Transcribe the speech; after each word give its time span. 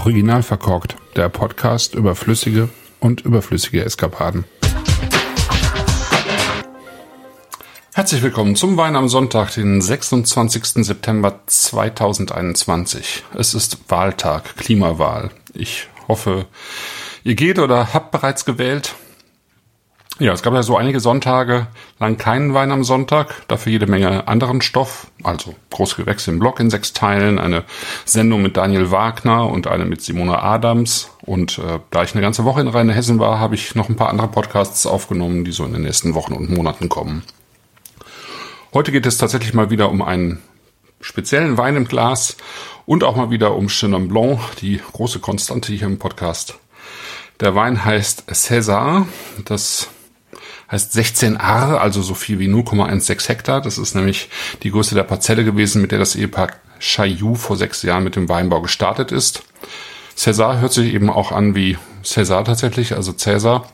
Original 0.00 0.42
verkorkt, 0.42 0.96
der 1.14 1.28
Podcast 1.28 1.94
über 1.94 2.14
flüssige 2.14 2.70
und 3.00 3.20
überflüssige 3.20 3.84
Eskapaden. 3.84 4.46
Herzlich 7.92 8.22
willkommen 8.22 8.56
zum 8.56 8.78
Wein 8.78 8.96
am 8.96 9.10
Sonntag, 9.10 9.52
den 9.52 9.82
26. 9.82 10.86
September 10.86 11.40
2021. 11.44 13.24
Es 13.34 13.52
ist 13.52 13.90
Wahltag, 13.90 14.56
Klimawahl. 14.56 15.32
Ich 15.52 15.88
hoffe, 16.08 16.46
ihr 17.22 17.34
geht 17.34 17.58
oder 17.58 17.92
habt 17.92 18.10
bereits 18.10 18.46
gewählt. 18.46 18.94
Ja, 20.20 20.34
es 20.34 20.42
gab 20.42 20.52
ja 20.52 20.62
so 20.62 20.76
einige 20.76 21.00
Sonntage 21.00 21.66
lang 21.98 22.18
keinen 22.18 22.52
Wein 22.52 22.72
am 22.72 22.84
Sonntag, 22.84 23.48
dafür 23.48 23.72
jede 23.72 23.86
Menge 23.86 24.28
anderen 24.28 24.60
Stoff, 24.60 25.06
also 25.22 25.54
Großgewächs 25.70 26.28
im 26.28 26.38
Blog 26.38 26.60
in 26.60 26.68
sechs 26.68 26.92
Teilen, 26.92 27.38
eine 27.38 27.64
Sendung 28.04 28.42
mit 28.42 28.54
Daniel 28.58 28.90
Wagner 28.90 29.48
und 29.48 29.66
eine 29.66 29.86
mit 29.86 30.02
Simone 30.02 30.42
Adams. 30.42 31.08
Und 31.22 31.58
äh, 31.58 31.78
da 31.90 32.02
ich 32.02 32.12
eine 32.12 32.20
ganze 32.20 32.44
Woche 32.44 32.60
in 32.60 32.68
Rheinhessen 32.68 33.18
war, 33.18 33.38
habe 33.38 33.54
ich 33.54 33.74
noch 33.74 33.88
ein 33.88 33.96
paar 33.96 34.10
andere 34.10 34.28
Podcasts 34.28 34.84
aufgenommen, 34.84 35.46
die 35.46 35.52
so 35.52 35.64
in 35.64 35.72
den 35.72 35.82
nächsten 35.84 36.12
Wochen 36.12 36.34
und 36.34 36.50
Monaten 36.50 36.90
kommen. 36.90 37.22
Heute 38.74 38.92
geht 38.92 39.06
es 39.06 39.16
tatsächlich 39.16 39.54
mal 39.54 39.70
wieder 39.70 39.88
um 39.88 40.02
einen 40.02 40.42
speziellen 41.00 41.56
Wein 41.56 41.76
im 41.76 41.88
Glas 41.88 42.36
und 42.84 43.04
auch 43.04 43.16
mal 43.16 43.30
wieder 43.30 43.54
um 43.54 43.68
Chenin 43.68 44.08
Blanc, 44.08 44.38
die 44.60 44.82
große 44.92 45.20
Konstante 45.20 45.72
hier 45.72 45.86
im 45.86 45.98
Podcast. 45.98 46.58
Der 47.40 47.54
Wein 47.54 47.86
heißt 47.86 48.30
César. 48.30 49.06
Das 49.46 49.88
heißt 50.70 50.92
16 50.92 51.36
Ar, 51.36 51.80
also 51.80 52.02
so 52.02 52.14
viel 52.14 52.38
wie 52.38 52.48
0,16 52.48 53.28
Hektar. 53.28 53.60
Das 53.60 53.78
ist 53.78 53.94
nämlich 53.94 54.28
die 54.62 54.70
Größe 54.70 54.94
der 54.94 55.02
Parzelle 55.04 55.44
gewesen, 55.44 55.82
mit 55.82 55.92
der 55.92 55.98
das 55.98 56.16
Ehepaar 56.16 56.50
Chailloux 56.78 57.36
vor 57.36 57.56
sechs 57.56 57.82
Jahren 57.82 58.04
mit 58.04 58.16
dem 58.16 58.28
Weinbau 58.28 58.62
gestartet 58.62 59.12
ist. 59.12 59.42
César 60.16 60.60
hört 60.60 60.72
sich 60.72 60.94
eben 60.94 61.10
auch 61.10 61.32
an 61.32 61.54
wie 61.54 61.78
César 62.04 62.44
tatsächlich, 62.44 62.94
also 62.94 63.12
Cäsar, 63.12 63.68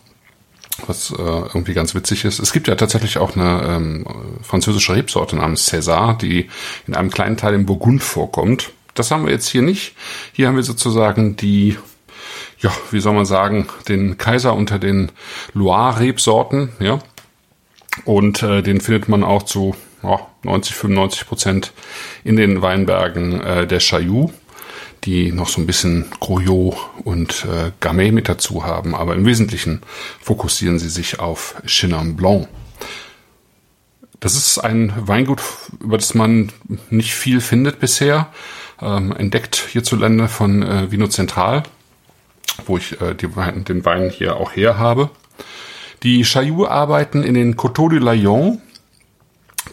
was 0.87 1.11
äh, 1.11 1.15
irgendwie 1.17 1.75
ganz 1.75 1.95
witzig 1.95 2.25
ist. 2.25 2.39
Es 2.39 2.53
gibt 2.53 2.69
ja 2.69 2.75
tatsächlich 2.75 3.19
auch 3.19 3.37
eine 3.37 3.63
ähm, 3.65 4.07
französische 4.43 4.95
Rebsorte 4.95 5.37
namens 5.37 5.73
César, 5.73 6.17
die 6.17 6.49
in 6.87 6.95
einem 6.95 7.11
kleinen 7.11 7.37
Teil 7.37 7.55
im 7.55 7.67
Burgund 7.67 8.03
vorkommt. 8.03 8.73
Das 8.95 9.11
haben 9.11 9.25
wir 9.25 9.33
jetzt 9.33 9.49
hier 9.49 9.63
nicht. 9.63 9.95
Hier 10.33 10.49
haben 10.49 10.57
wir 10.57 10.63
sozusagen 10.63 11.37
die 11.37 11.77
ja, 12.59 12.73
wie 12.91 13.01
soll 13.01 13.15
man 13.15 13.27
sagen, 13.27 13.69
den 13.89 14.19
Kaiser 14.19 14.55
unter 14.55 14.79
den 14.79 15.13
Loire-Rebsorten, 15.53 16.71
ja. 16.81 16.99
Und 18.05 18.43
äh, 18.43 18.63
den 18.63 18.81
findet 18.81 19.09
man 19.09 19.25
auch 19.25 19.43
zu 19.43 19.75
ja, 20.03 20.27
90, 20.43 20.75
95 20.75 21.27
Prozent 21.27 21.73
in 22.25 22.37
den 22.37 22.63
Weinbergen 22.63 23.41
äh, 23.41 23.67
der 23.67 23.79
Chailloux, 23.79 24.33
die 25.05 25.33
noch 25.33 25.49
so 25.49 25.61
ein 25.61 25.67
bisschen 25.67 26.07
Grouillot 26.21 26.77
und 27.05 27.47
äh, 27.47 27.73
Gamay 27.81 28.13
mit 28.13 28.29
dazu 28.29 28.65
haben. 28.65 28.95
Aber 28.95 29.15
im 29.15 29.25
Wesentlichen 29.25 29.83
fokussieren 30.21 30.79
sie 30.79 30.89
sich 30.89 31.21
auf 31.21 31.55
Chenin 31.67 32.17
Blanc. 32.17 32.49
Das 34.21 34.35
ist 34.35 34.59
ein 34.59 34.93
Weingut, 34.97 35.43
über 35.81 35.99
das 35.99 36.15
man 36.15 36.53
nicht 36.91 37.15
viel 37.15 37.41
findet 37.41 37.81
bisher. 37.81 38.33
Ähm, 38.81 39.13
entdeckt 39.13 39.69
hierzulande 39.71 40.29
von 40.29 40.63
äh, 40.63 40.91
Vino 40.91 41.07
Central 41.07 41.63
wo 42.65 42.77
ich 42.77 43.01
äh, 43.01 43.15
die, 43.15 43.29
den 43.29 43.85
Wein 43.85 44.11
hier 44.11 44.37
auch 44.37 44.55
her 44.55 44.79
habe. 44.79 45.11
Die 46.03 46.23
Chailloux 46.23 46.67
arbeiten 46.67 47.23
in 47.23 47.35
den 47.35 47.57
Coteaux 47.57 47.89
de 47.89 47.99
Layon. 47.99 48.61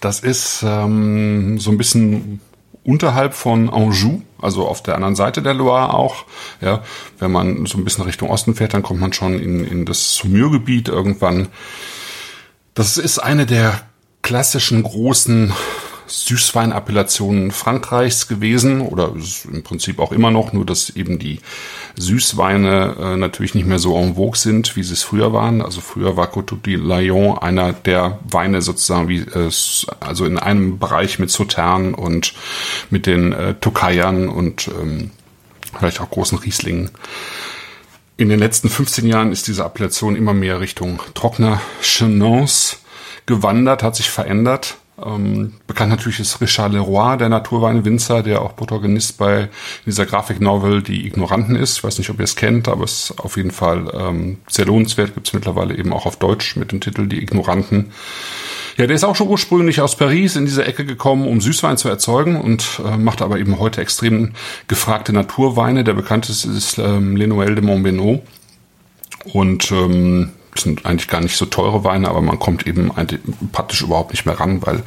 Das 0.02 0.20
ist 0.20 0.64
ähm, 0.66 1.60
so 1.60 1.72
ein 1.72 1.78
bisschen 1.78 2.42
unterhalb 2.84 3.34
von 3.34 3.70
Anjou, 3.70 4.22
also 4.42 4.68
auf 4.68 4.84
der 4.84 4.96
anderen 4.96 5.16
Seite 5.16 5.42
der 5.42 5.54
Loire 5.54 5.94
auch. 5.94 6.26
Ja, 6.62 6.84
wenn 7.20 7.32
man 7.32 7.66
so 7.66 7.78
ein 7.78 7.84
bisschen 7.84 8.04
Richtung 8.04 8.30
Osten 8.30 8.56
fährt, 8.56 8.74
dann 8.74 8.84
kommt 8.84 9.00
man 9.00 9.14
schon 9.14 9.40
in, 9.40 9.66
in 9.66 9.86
das 9.86 10.16
Saumur-Gebiet 10.16 10.90
irgendwann. 10.90 11.48
Das 12.74 12.98
ist 12.98 13.20
eine 13.20 13.46
der 13.46 13.82
klassischen 14.22 14.84
großen 14.84 15.54
Süßweinappellationen 16.08 17.52
Frankreichs 17.52 18.28
gewesen 18.28 18.82
oder 18.82 19.14
im 19.52 19.64
Prinzip 19.64 20.00
auch 20.00 20.12
immer 20.12 20.32
noch, 20.32 20.54
nur 20.54 20.66
dass 20.66 20.90
eben 20.92 21.20
die 21.20 21.40
Süßweine 21.96 22.96
äh, 23.00 23.18
natürlich 23.18 23.56
nicht 23.56 23.68
mehr 23.68 23.80
so 23.80 23.98
en 23.98 24.16
vogue 24.16 24.38
sind, 24.38 24.76
wie 24.76 24.84
sie 24.84 24.94
es 24.94 25.04
früher 25.04 25.34
waren. 25.34 25.62
Also 25.62 25.82
früher 25.82 26.18
war 26.18 26.28
Coteau 26.28 26.56
de 26.56 26.76
Layon 26.76 27.38
einer 27.38 27.74
der 27.74 28.20
Weine 28.30 28.62
sozusagen 28.62 29.08
wie 29.08 29.20
äh, 29.20 29.50
also 30.00 30.26
in 30.26 30.38
einem 30.38 30.80
Bereich 30.80 31.20
mit 31.20 31.30
Sautern 31.30 31.94
und 31.94 32.34
mit 32.90 33.06
den 33.06 33.34
äh, 33.34 33.54
Tokayern 33.56 34.30
und 34.30 34.68
ähm, 34.68 35.12
vielleicht 35.78 36.02
auch 36.02 36.10
großen 36.10 36.38
Rieslingen. 36.38 36.92
In 38.16 38.30
den 38.30 38.40
letzten 38.40 38.70
15 38.70 39.08
Jahren 39.08 39.32
ist 39.32 39.48
diese 39.48 39.66
Appellation 39.66 40.16
immer 40.16 40.34
mehr 40.34 40.60
Richtung 40.60 41.02
trockener 41.16 41.60
Chenons 41.82 42.80
gewandert, 43.26 43.84
hat 43.84 43.96
sich 43.96 44.10
verändert. 44.10 44.78
Ähm, 45.06 45.54
bekannt 45.68 45.92
natürlich 45.92 46.20
ist 46.20 46.40
Richard 46.42 46.74
Leroy, 46.74 47.18
der 47.18 47.30
Naturweinwinzer, 47.30 48.24
der 48.24 48.42
auch 48.42 48.56
Protagonist 48.56 49.18
bei 49.18 49.50
dieser 49.86 50.06
Grafiknovel 50.06 50.82
Die 50.82 51.06
Ignoranten 51.06 51.56
ist. 51.56 51.78
Ich 51.78 51.84
weiß 51.84 51.98
nicht, 51.98 52.10
ob 52.10 52.20
ihr 52.20 52.26
es 52.26 52.36
kennt, 52.36 52.68
aber 52.68 52.84
es 52.84 53.10
ist 53.10 53.20
auf 53.20 53.38
jeden 53.38 53.52
Fall 53.52 53.92
ähm, 53.94 54.38
sehr 54.48 54.66
lohnenswert. 54.66 55.14
Gibt 55.14 55.28
es 55.28 55.34
mittlerweile 55.34 55.76
eben 55.78 55.94
auch 55.94 56.06
auf 56.06 56.18
Deutsch 56.18 56.56
mit 56.56 56.72
dem 56.72 56.82
Titel 56.82 57.08
Die 57.08 57.22
Ignoranten. 57.22 57.92
Ja, 58.78 58.88
der 58.88 58.96
ist 58.96 59.04
auch 59.04 59.16
schon 59.16 59.28
ursprünglich 59.28 59.82
aus 59.82 59.96
Paris 59.96 60.36
in 60.36 60.46
diese 60.46 60.66
Ecke 60.66 60.84
gekommen, 60.84 61.28
um 61.28 61.42
Süßwein 61.42 61.78
zu 61.78 61.90
erzeugen 61.90 62.40
und 62.40 62.82
äh, 62.84 62.98
macht 62.98 63.22
aber 63.22 63.38
eben 63.38 63.60
heute 63.60 63.82
extrem 63.82 64.34
gefragte 64.68 65.14
Naturweine. 65.14 65.84
Der 65.84 65.94
bekannteste 65.94 66.50
ist 66.50 66.80
ähm, 66.80 67.16
Lenoel 67.16 67.56
de 67.56 67.64
Montbénaud. 67.64 68.22
Und 69.32 69.72
ähm, 69.72 70.32
sind 70.58 70.86
eigentlich 70.86 71.08
gar 71.08 71.22
nicht 71.22 71.38
so 71.38 71.46
teure 71.46 71.84
Weine, 71.84 72.10
aber 72.10 72.22
man 72.22 72.40
kommt 72.40 72.68
eben 72.68 72.92
praktisch 73.52 73.82
überhaupt 73.82 74.12
nicht 74.12 74.26
mehr 74.26 74.40
ran, 74.40 74.66
weil 74.66 74.84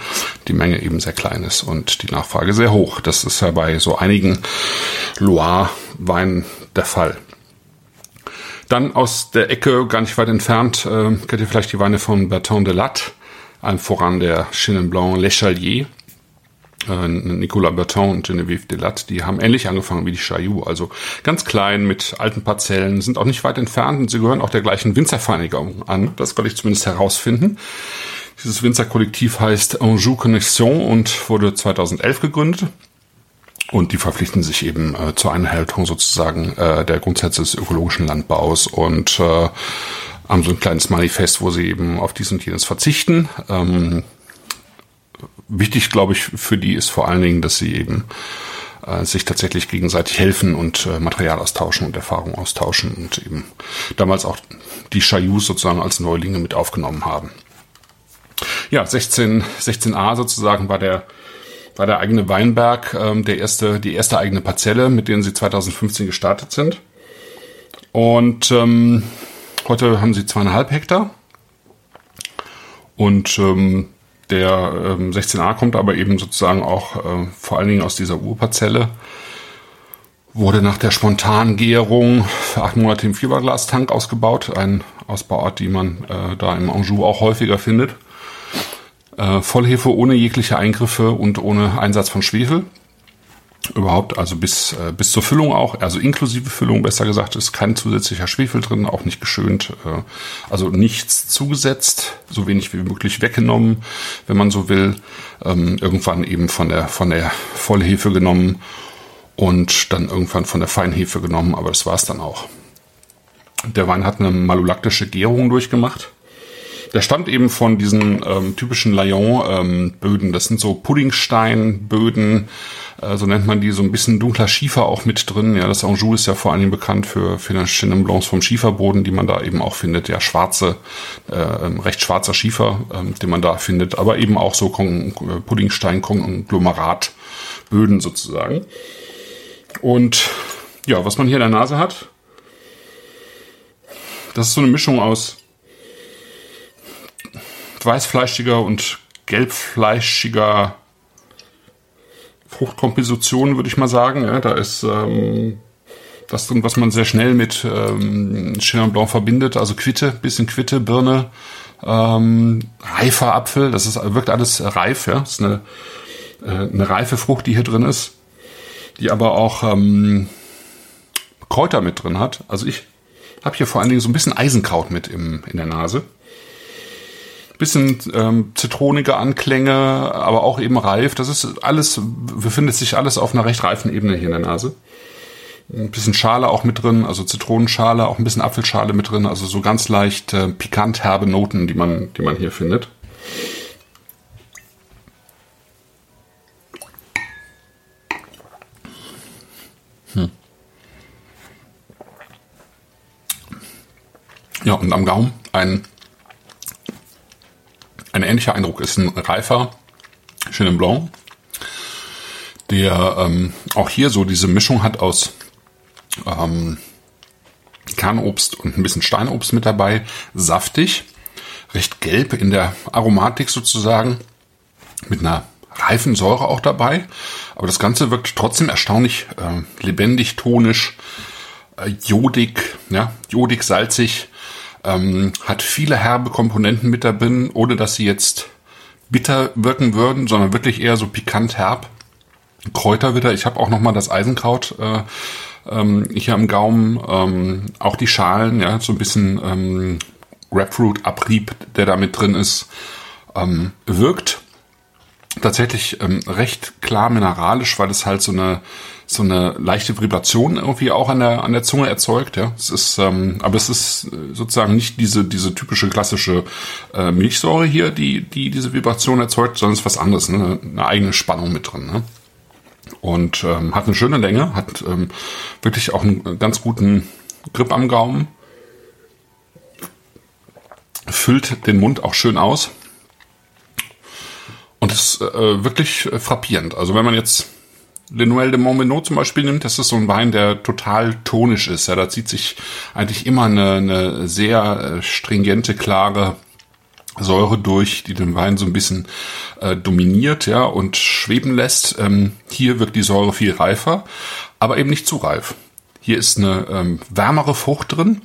die 0.48 0.52
Menge 0.52 0.82
eben 0.82 1.00
sehr 1.00 1.12
klein 1.12 1.44
ist 1.44 1.62
und 1.62 2.02
die 2.02 2.12
Nachfrage 2.12 2.52
sehr 2.52 2.72
hoch. 2.72 3.00
Das 3.00 3.24
ist 3.24 3.40
ja 3.40 3.50
bei 3.50 3.78
so 3.78 3.96
einigen 3.96 4.38
Loire-Weinen 5.18 6.44
der 6.74 6.84
Fall. 6.84 7.16
Dann 8.68 8.94
aus 8.94 9.30
der 9.30 9.50
Ecke, 9.50 9.86
gar 9.86 10.00
nicht 10.00 10.18
weit 10.18 10.28
entfernt, 10.28 10.86
äh, 10.86 11.14
kennt 11.26 11.40
ihr 11.40 11.46
vielleicht 11.46 11.72
die 11.72 11.78
Weine 11.78 11.98
von 11.98 12.28
Bertrand 12.28 12.66
de 12.66 12.74
Latte, 12.74 13.12
allen 13.62 13.78
voran 13.78 14.20
der 14.20 14.48
Chenin 14.50 14.90
Blanc 14.90 15.18
L'Echalier 15.18 15.86
äh, 16.88 17.08
Nicolas 17.08 17.74
Berton 17.74 18.10
und 18.10 18.28
Geneviève 18.28 18.66
Delat, 18.66 19.10
die 19.10 19.24
haben 19.24 19.40
ähnlich 19.40 19.68
angefangen 19.68 20.06
wie 20.06 20.12
die 20.12 20.18
Chailloux, 20.18 20.62
also 20.62 20.90
ganz 21.22 21.44
klein 21.44 21.86
mit 21.86 22.14
alten 22.18 22.42
Parzellen, 22.42 23.00
sind 23.00 23.18
auch 23.18 23.24
nicht 23.24 23.44
weit 23.44 23.58
entfernt 23.58 23.98
und 24.00 24.10
sie 24.10 24.20
gehören 24.20 24.40
auch 24.40 24.50
der 24.50 24.62
gleichen 24.62 24.96
Winzervereinigung 24.96 25.88
an. 25.88 26.12
Das 26.16 26.34
konnte 26.34 26.50
ich 26.50 26.56
zumindest 26.56 26.86
herausfinden. 26.86 27.58
Dieses 28.42 28.62
Winzerkollektiv 28.62 29.40
heißt 29.40 29.80
Anjou 29.80 30.16
Connexion 30.16 30.82
und 30.82 31.28
wurde 31.30 31.54
2011 31.54 32.20
gegründet. 32.20 32.66
Und 33.72 33.92
die 33.92 33.96
verpflichten 33.96 34.42
sich 34.42 34.64
eben 34.64 34.94
äh, 34.94 35.14
zur 35.16 35.32
Einhaltung 35.32 35.86
sozusagen 35.86 36.56
äh, 36.56 36.84
der 36.84 37.00
Grundsätze 37.00 37.42
des 37.42 37.54
ökologischen 37.54 38.06
Landbaus 38.06 38.68
und 38.68 39.18
äh, 39.18 39.48
haben 40.28 40.42
so 40.42 40.50
ein 40.50 40.60
kleines 40.60 40.90
Manifest, 40.90 41.40
wo 41.40 41.50
sie 41.50 41.66
eben 41.68 41.98
auf 41.98 42.12
dies 42.12 42.30
und 42.30 42.44
jenes 42.44 42.64
verzichten. 42.64 43.28
Ähm, 43.48 44.04
wichtig, 45.48 45.90
glaube 45.90 46.12
ich, 46.12 46.22
für 46.22 46.58
die 46.58 46.74
ist 46.74 46.90
vor 46.90 47.08
allen 47.08 47.22
Dingen, 47.22 47.42
dass 47.42 47.58
sie 47.58 47.74
eben 47.74 48.04
äh, 48.86 49.04
sich 49.04 49.24
tatsächlich 49.24 49.68
gegenseitig 49.68 50.18
helfen 50.18 50.54
und 50.54 50.86
äh, 50.86 51.00
Material 51.00 51.38
austauschen 51.38 51.86
und 51.86 51.96
Erfahrung 51.96 52.34
austauschen 52.34 52.92
und 52.94 53.18
eben 53.18 53.44
damals 53.96 54.24
auch 54.24 54.38
die 54.92 55.00
Chailloux 55.00 55.40
sozusagen 55.40 55.80
als 55.80 56.00
Neulinge 56.00 56.38
mit 56.38 56.54
aufgenommen 56.54 57.04
haben. 57.04 57.30
Ja, 58.70 58.84
16, 58.84 59.44
16a 59.60 60.16
sozusagen 60.16 60.68
war 60.68 60.78
der 60.78 61.06
war 61.76 61.86
der 61.86 61.98
eigene 61.98 62.28
Weinberg, 62.28 62.94
ähm, 62.94 63.24
der 63.24 63.38
erste, 63.38 63.80
die 63.80 63.94
erste 63.94 64.18
eigene 64.18 64.40
Parzelle, 64.40 64.88
mit 64.88 65.08
denen 65.08 65.22
sie 65.22 65.34
2015 65.34 66.06
gestartet 66.06 66.52
sind. 66.52 66.80
Und 67.92 68.50
ähm, 68.50 69.02
heute 69.68 70.00
haben 70.00 70.14
sie 70.14 70.26
zweieinhalb 70.26 70.70
Hektar. 70.70 71.10
Und 72.96 73.38
ähm, 73.38 73.90
der 74.30 74.96
ähm, 74.98 75.10
16a 75.10 75.54
kommt 75.54 75.76
aber 75.76 75.94
eben 75.94 76.18
sozusagen 76.18 76.62
auch 76.62 76.96
äh, 76.96 77.26
vor 77.38 77.58
allen 77.58 77.68
Dingen 77.68 77.82
aus 77.82 77.96
dieser 77.96 78.20
Urparzelle. 78.20 78.88
Wurde 80.34 80.60
nach 80.60 80.76
der 80.76 80.90
spontanen 80.90 81.56
Gärung 81.56 82.24
für 82.24 82.62
acht 82.62 82.76
Monate 82.76 83.06
im 83.06 83.14
Fiberglastank 83.14 83.90
ausgebaut. 83.90 84.56
Ein 84.56 84.84
Ausbauart, 85.06 85.60
die 85.60 85.68
man 85.68 86.04
äh, 86.08 86.36
da 86.36 86.56
im 86.56 86.68
Anjou 86.68 87.04
auch 87.04 87.20
häufiger 87.20 87.58
findet. 87.58 87.94
Äh, 89.16 89.40
Vollhefe 89.40 89.94
ohne 89.94 90.14
jegliche 90.14 90.58
Eingriffe 90.58 91.12
und 91.12 91.38
ohne 91.38 91.78
Einsatz 91.80 92.10
von 92.10 92.20
Schwefel 92.20 92.64
überhaupt, 93.70 94.18
also 94.18 94.36
bis, 94.36 94.72
äh, 94.72 94.92
bis 94.92 95.12
zur 95.12 95.22
Füllung 95.22 95.52
auch, 95.52 95.80
also 95.80 95.98
inklusive 95.98 96.50
Füllung, 96.50 96.82
besser 96.82 97.04
gesagt, 97.04 97.36
ist 97.36 97.52
kein 97.52 97.76
zusätzlicher 97.76 98.26
Schwefel 98.26 98.60
drin, 98.60 98.86
auch 98.86 99.04
nicht 99.04 99.20
geschönt, 99.20 99.72
äh, 99.84 100.02
also 100.50 100.68
nichts 100.68 101.28
zugesetzt, 101.28 102.14
so 102.30 102.46
wenig 102.46 102.72
wie 102.72 102.78
möglich 102.78 103.22
weggenommen, 103.22 103.82
wenn 104.26 104.36
man 104.36 104.50
so 104.50 104.68
will, 104.68 104.96
ähm, 105.44 105.78
irgendwann 105.80 106.24
eben 106.24 106.48
von 106.48 106.68
der, 106.68 106.88
von 106.88 107.10
der 107.10 107.30
Vollhefe 107.54 108.12
genommen 108.12 108.60
und 109.36 109.92
dann 109.92 110.08
irgendwann 110.08 110.44
von 110.44 110.60
der 110.60 110.68
Feinhefe 110.68 111.20
genommen, 111.20 111.54
aber 111.54 111.68
das 111.68 111.86
war 111.86 111.94
es 111.94 112.04
dann 112.04 112.20
auch. 112.20 112.48
Der 113.64 113.88
Wein 113.88 114.04
hat 114.04 114.20
eine 114.20 114.30
malolaktische 114.30 115.08
Gärung 115.08 115.48
durchgemacht. 115.48 116.12
Der 116.96 117.02
stammt 117.02 117.28
eben 117.28 117.50
von 117.50 117.76
diesen 117.76 118.24
ähm, 118.26 118.56
typischen 118.56 118.94
Layon-Böden. 118.94 120.28
Ähm, 120.28 120.32
das 120.32 120.46
sind 120.46 120.58
so 120.58 120.72
Puddingsteinböden, 120.72 122.48
äh, 123.02 123.18
so 123.18 123.26
nennt 123.26 123.46
man 123.46 123.60
die, 123.60 123.70
so 123.70 123.82
ein 123.82 123.92
bisschen 123.92 124.18
dunkler 124.18 124.48
Schiefer 124.48 124.86
auch 124.86 125.04
mit 125.04 125.28
drin. 125.28 125.56
Ja, 125.56 125.68
das 125.68 125.84
Anjou 125.84 126.14
ist 126.14 126.24
ja 126.24 126.34
vor 126.34 126.54
allem 126.54 126.70
bekannt 126.70 127.04
für, 127.04 127.38
für 127.38 127.52
den 127.52 127.66
Chenin 127.66 128.02
Blancs 128.02 128.24
vom 128.24 128.40
Schieferboden, 128.40 129.04
die 129.04 129.10
man 129.10 129.26
da 129.26 129.42
eben 129.42 129.60
auch 129.60 129.74
findet. 129.74 130.08
Ja, 130.08 130.22
schwarze, 130.22 130.76
äh, 131.30 131.36
recht 131.36 132.00
schwarzer 132.00 132.32
Schiefer, 132.32 132.80
äh, 132.90 133.02
den 133.20 133.28
man 133.28 133.42
da 133.42 133.58
findet, 133.58 133.98
aber 133.98 134.16
eben 134.16 134.38
auch 134.38 134.54
so 134.54 134.74
äh, 134.78 135.12
Puddingstein-Konglomerat-Böden 135.44 138.00
sozusagen. 138.00 138.64
Und 139.82 140.30
ja, 140.86 141.04
was 141.04 141.18
man 141.18 141.26
hier 141.26 141.36
in 141.36 141.40
der 141.40 141.50
Nase 141.50 141.76
hat, 141.76 142.08
das 144.32 144.48
ist 144.48 144.54
so 144.54 144.62
eine 144.62 144.70
Mischung 144.70 144.98
aus 144.98 145.36
weißfleischiger 147.86 148.60
und 148.60 148.98
gelbfleischiger 149.26 150.76
Fruchtkomposition, 152.48 153.56
würde 153.56 153.68
ich 153.68 153.76
mal 153.76 153.88
sagen. 153.88 154.24
Ja, 154.24 154.40
da 154.40 154.52
ist 154.52 154.82
ähm, 154.82 155.58
das 156.28 156.46
drin, 156.46 156.62
was 156.62 156.76
man 156.76 156.90
sehr 156.90 157.04
schnell 157.04 157.34
mit 157.34 157.64
ähm, 157.64 158.54
Chenin 158.58 158.92
Blanc 158.92 159.10
verbindet, 159.10 159.56
also 159.56 159.74
Quitte, 159.74 160.10
bisschen 160.10 160.46
Quitte, 160.46 160.80
Birne, 160.80 161.30
ähm, 161.82 162.60
reifer 162.80 163.34
Apfel, 163.34 163.70
das 163.70 163.86
ist, 163.86 163.98
wirkt 164.14 164.30
alles 164.30 164.62
reif, 164.62 165.06
ja. 165.06 165.20
Das 165.20 165.32
ist 165.32 165.42
eine, 165.42 165.60
äh, 166.44 166.50
eine 166.50 166.88
reife 166.88 167.16
Frucht, 167.16 167.46
die 167.46 167.54
hier 167.54 167.64
drin 167.64 167.82
ist, 167.82 168.14
die 168.98 169.10
aber 169.10 169.32
auch 169.32 169.62
ähm, 169.62 170.28
Kräuter 171.48 171.80
mit 171.80 172.02
drin 172.02 172.18
hat. 172.18 172.44
Also 172.48 172.66
ich 172.66 172.84
habe 173.44 173.56
hier 173.56 173.66
vor 173.66 173.80
allen 173.80 173.90
Dingen 173.90 174.00
so 174.00 174.08
ein 174.08 174.12
bisschen 174.12 174.32
Eisenkraut 174.32 174.90
mit 174.90 175.08
im, 175.08 175.44
in 175.46 175.56
der 175.56 175.66
Nase 175.66 176.02
bisschen 177.58 177.98
ähm, 178.14 178.52
zitronige 178.54 179.16
Anklänge, 179.16 179.72
aber 179.72 180.42
auch 180.42 180.60
eben 180.60 180.78
reif. 180.78 181.14
Das 181.14 181.28
ist 181.28 181.64
alles, 181.64 182.00
befindet 182.02 182.74
sich 182.74 182.96
alles 182.96 183.18
auf 183.18 183.34
einer 183.34 183.44
recht 183.44 183.62
reifen 183.64 183.92
Ebene 183.92 184.16
hier 184.16 184.26
in 184.26 184.42
der 184.42 184.50
Nase. 184.50 184.74
Ein 185.72 185.90
bisschen 185.90 186.14
Schale 186.14 186.48
auch 186.48 186.62
mit 186.62 186.82
drin, 186.82 187.04
also 187.04 187.24
Zitronenschale, 187.24 188.06
auch 188.06 188.18
ein 188.18 188.24
bisschen 188.24 188.42
Apfelschale 188.42 188.92
mit 188.92 189.10
drin, 189.10 189.26
also 189.26 189.46
so 189.46 189.60
ganz 189.60 189.88
leicht 189.88 190.32
äh, 190.32 190.48
pikant 190.48 191.02
herbe 191.02 191.26
Noten, 191.26 191.66
die 191.66 191.74
man, 191.74 192.12
die 192.16 192.22
man 192.22 192.36
hier 192.36 192.52
findet. 192.52 192.88
Hm. 200.14 200.30
Ja, 204.62 204.74
und 204.74 204.92
am 204.92 205.04
Gaumen 205.04 205.32
ein 205.52 205.82
ein 208.16 208.22
ähnlicher 208.22 208.54
Eindruck. 208.54 208.80
Ist 208.80 208.98
ein 208.98 209.08
reifer 209.08 209.70
Chenin 210.50 210.78
Blanc, 210.78 211.10
der 212.70 213.16
ähm, 213.18 213.52
auch 213.74 213.88
hier 213.88 214.10
so 214.10 214.24
diese 214.24 214.48
Mischung 214.48 214.82
hat 214.82 215.00
aus 215.00 215.32
ähm, 216.26 216.78
Kernobst 217.96 218.58
und 218.58 218.76
ein 218.76 218.82
bisschen 218.82 219.02
Steinobst 219.02 219.52
mit 219.52 219.66
dabei, 219.66 220.04
saftig, 220.34 221.04
recht 221.74 222.00
gelb 222.00 222.32
in 222.32 222.50
der 222.50 222.74
Aromatik 222.92 223.50
sozusagen, 223.50 224.18
mit 225.08 225.20
einer 225.20 225.44
reifen 225.72 226.14
Säure 226.14 226.48
auch 226.48 226.60
dabei, 226.60 227.06
aber 227.54 227.66
das 227.66 227.78
Ganze 227.78 228.10
wirkt 228.10 228.34
trotzdem 228.34 228.68
erstaunlich 228.68 229.26
äh, 229.36 229.84
lebendig, 229.84 230.36
tonisch, 230.36 230.96
äh, 231.76 231.90
jodig, 232.04 232.62
ja, 232.88 233.12
jodig, 233.28 233.62
salzig, 233.62 234.28
ähm, 234.86 235.32
hat 235.44 235.62
viele 235.62 235.96
herbe 235.96 236.30
Komponenten 236.30 236.88
mit 236.88 237.04
drin, 237.04 237.50
ohne 237.52 237.76
dass 237.76 237.96
sie 237.96 238.06
jetzt 238.06 238.46
bitter 239.10 239.50
wirken 239.54 239.94
würden, 239.94 240.26
sondern 240.26 240.52
wirklich 240.52 240.80
eher 240.80 240.96
so 240.96 241.06
pikant 241.06 241.58
herb. 241.58 241.88
Kräuter 242.72 243.14
wieder. 243.14 243.32
Ich 243.32 243.46
habe 243.46 243.60
auch 243.60 243.68
noch 243.68 243.80
mal 243.80 243.92
das 243.92 244.10
Eisenkraut 244.10 244.74
äh, 244.80 245.02
ähm, 245.68 246.08
hier 246.14 246.34
am 246.34 246.48
Gaumen. 246.48 247.00
Ähm, 247.06 247.66
auch 247.78 247.96
die 247.96 248.06
Schalen, 248.06 248.60
ja, 248.60 248.80
so 248.80 248.92
ein 248.92 248.98
bisschen 248.98 249.40
ähm, 249.44 249.98
Grapefruit-Abrieb, 250.50 251.54
der 251.76 251.86
da 251.86 251.96
mit 251.96 252.18
drin 252.18 252.34
ist, 252.34 252.68
ähm, 253.34 253.72
wirkt 253.86 254.40
tatsächlich 255.40 256.00
ähm, 256.00 256.20
recht 256.26 256.80
klar 256.80 257.10
mineralisch, 257.10 257.78
weil 257.78 257.90
es 257.90 258.06
halt 258.06 258.22
so 258.22 258.32
eine 258.32 258.62
so 259.06 259.22
eine 259.22 259.54
leichte 259.58 260.00
Vibration 260.00 260.56
irgendwie 260.56 260.90
auch 260.90 261.08
an 261.08 261.20
der 261.20 261.44
an 261.44 261.52
der 261.52 261.62
Zunge 261.62 261.88
erzeugt. 261.88 262.36
Ja, 262.36 262.52
es 262.56 262.70
ist, 262.70 262.98
ähm, 262.98 263.38
aber 263.40 263.56
es 263.56 263.68
ist 263.68 264.10
sozusagen 264.32 264.74
nicht 264.74 265.00
diese 265.00 265.24
diese 265.24 265.54
typische 265.54 265.88
klassische 265.88 266.44
äh, 266.92 267.12
Milchsäure 267.12 267.64
hier, 267.64 267.90
die 267.90 268.22
die 268.22 268.50
diese 268.50 268.72
Vibration 268.72 269.20
erzeugt, 269.20 269.58
sondern 269.58 269.74
es 269.74 269.80
ist 269.80 269.86
was 269.86 269.98
anderes, 269.98 270.28
ne? 270.28 270.58
eine 270.60 270.86
eigene 270.86 271.12
Spannung 271.12 271.52
mit 271.52 271.72
drin. 271.72 271.86
Ne? 271.86 272.02
Und 273.00 273.44
ähm, 273.44 273.76
hat 273.76 273.86
eine 273.86 273.94
schöne 273.94 274.18
Länge, 274.18 274.54
hat 274.54 274.82
ähm, 274.86 275.08
wirklich 275.62 275.94
auch 275.94 276.02
einen 276.02 276.38
ganz 276.40 276.60
guten 276.60 277.08
Grip 277.52 277.72
am 277.72 277.86
Gaumen, 277.86 278.26
füllt 281.06 281.66
den 281.68 281.78
Mund 281.78 282.02
auch 282.02 282.14
schön 282.14 282.36
aus 282.36 282.70
und 284.80 284.90
ist 284.90 285.20
äh, 285.20 285.64
wirklich 285.64 286.08
frappierend. 286.18 286.74
Also 286.74 286.94
wenn 286.94 287.04
man 287.04 287.14
jetzt 287.14 287.50
Le 288.16 288.24
Noël 288.24 288.50
de 288.50 288.56
Montmenot 288.56 289.04
zum 289.04 289.16
Beispiel 289.16 289.44
nimmt, 289.44 289.62
das 289.64 289.78
ist 289.78 289.88
so 289.88 289.96
ein 289.96 290.08
Wein, 290.08 290.32
der 290.32 290.62
total 290.62 291.18
tonisch 291.24 291.68
ist. 291.68 291.86
Ja, 291.86 291.96
da 291.96 292.08
zieht 292.08 292.30
sich 292.30 292.56
eigentlich 292.94 293.26
immer 293.26 293.44
eine, 293.44 293.74
eine 293.74 294.26
sehr 294.26 294.96
äh, 294.98 295.02
stringente, 295.02 295.74
klare 295.74 296.36
Säure 297.20 297.58
durch, 297.58 298.04
die 298.04 298.14
den 298.14 298.34
Wein 298.34 298.56
so 298.56 298.64
ein 298.64 298.72
bisschen 298.72 299.06
äh, 299.60 299.76
dominiert, 299.76 300.46
ja, 300.46 300.62
und 300.64 300.96
schweben 300.96 301.54
lässt. 301.54 301.98
Ähm, 301.98 302.32
hier 302.50 302.80
wirkt 302.80 302.96
die 302.96 303.02
Säure 303.02 303.34
viel 303.34 303.52
reifer, 303.52 304.04
aber 304.60 304.78
eben 304.78 304.88
nicht 304.88 305.06
zu 305.06 305.16
reif. 305.16 305.54
Hier 306.00 306.16
ist 306.16 306.38
eine 306.38 306.66
ähm, 306.70 307.00
wärmere 307.10 307.54
Frucht 307.54 307.98
drin, 307.98 308.22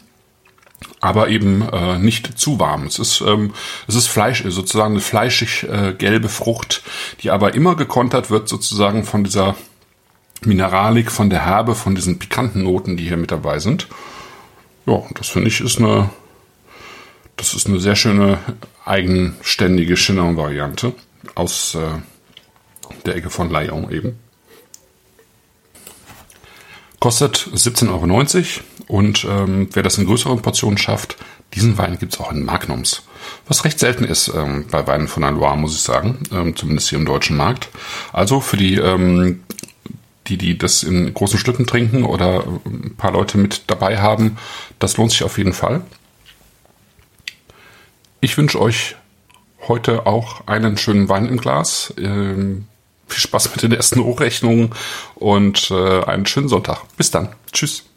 aber 1.01 1.27
eben 1.27 1.67
äh, 1.69 1.99
nicht 1.99 2.39
zu 2.39 2.61
warm. 2.61 2.85
Es 2.85 2.97
ist, 2.97 3.19
ähm, 3.27 3.51
es 3.89 3.95
ist 3.95 4.07
Fleisch, 4.07 4.41
sozusagen 4.47 4.93
eine 4.93 5.01
fleischig 5.01 5.63
äh, 5.63 5.93
gelbe 5.97 6.29
Frucht, 6.29 6.81
die 7.23 7.29
aber 7.29 7.55
immer 7.55 7.75
gekontert 7.75 8.29
wird 8.29 8.47
sozusagen 8.47 9.03
von 9.03 9.25
dieser 9.25 9.57
Mineralik, 10.43 11.11
von 11.11 11.29
der 11.29 11.45
Herbe, 11.45 11.75
von 11.75 11.95
diesen 11.95 12.17
pikanten 12.17 12.63
Noten, 12.63 12.97
die 12.97 13.07
hier 13.07 13.17
mit 13.17 13.31
dabei 13.31 13.59
sind. 13.59 13.87
Ja, 14.85 15.03
das 15.13 15.27
finde 15.27 15.49
ich 15.49 15.61
ist 15.61 15.79
eine, 15.79 16.09
das 17.37 17.53
ist 17.53 17.67
eine 17.67 17.79
sehr 17.79 17.95
schöne 17.95 18.39
eigenständige 18.83 19.95
Chenin-Variante 19.95 20.93
aus 21.35 21.75
äh, 21.75 21.99
der 23.05 23.15
Ecke 23.15 23.29
von 23.29 23.51
Lyon 23.51 23.91
eben. 23.91 24.19
Kostet 26.99 27.49
17,90 27.53 27.89
Euro 27.89 28.97
und 28.99 29.25
ähm, 29.25 29.69
wer 29.73 29.83
das 29.83 29.97
in 29.97 30.05
größeren 30.05 30.41
Portionen 30.41 30.77
schafft, 30.77 31.17
diesen 31.53 31.77
Wein 31.77 31.97
gibt 31.99 32.13
es 32.13 32.19
auch 32.19 32.31
in 32.31 32.43
Magnums. 32.43 33.03
Was 33.47 33.65
recht 33.65 33.79
selten 33.79 34.03
ist 34.03 34.29
ähm, 34.29 34.65
bei 34.69 34.85
Weinen 34.87 35.07
von 35.07 35.23
der 35.23 35.31
Loire, 35.31 35.57
muss 35.57 35.75
ich 35.75 35.81
sagen, 35.81 36.19
ähm, 36.31 36.55
zumindest 36.55 36.89
hier 36.89 36.99
im 36.99 37.05
deutschen 37.05 37.37
Markt. 37.37 37.69
Also 38.13 38.39
für 38.39 38.57
die, 38.57 38.75
ähm, 38.75 39.43
die, 40.27 40.37
die 40.37 40.57
das 40.57 40.83
in 40.83 41.13
großen 41.13 41.39
Stücken 41.39 41.65
trinken 41.65 42.03
oder 42.03 42.43
ein 42.65 42.95
paar 42.97 43.11
Leute 43.11 43.37
mit 43.37 43.63
dabei 43.67 43.97
haben, 43.97 44.37
das 44.79 44.97
lohnt 44.97 45.11
sich 45.11 45.23
auf 45.23 45.37
jeden 45.37 45.53
Fall. 45.53 45.81
Ich 48.19 48.37
wünsche 48.37 48.61
euch 48.61 48.95
heute 49.67 50.05
auch 50.05 50.47
einen 50.47 50.77
schönen 50.77 51.09
Wein 51.09 51.27
im 51.27 51.37
Glas. 51.37 51.93
Ähm, 51.97 52.67
viel 53.07 53.19
Spaß 53.19 53.51
mit 53.51 53.63
den 53.63 53.71
ersten 53.73 54.03
Hochrechnungen 54.03 54.71
und 55.15 55.71
äh, 55.71 56.03
einen 56.03 56.25
schönen 56.25 56.47
Sonntag. 56.47 56.83
Bis 56.97 57.11
dann. 57.11 57.29
Tschüss. 57.51 57.90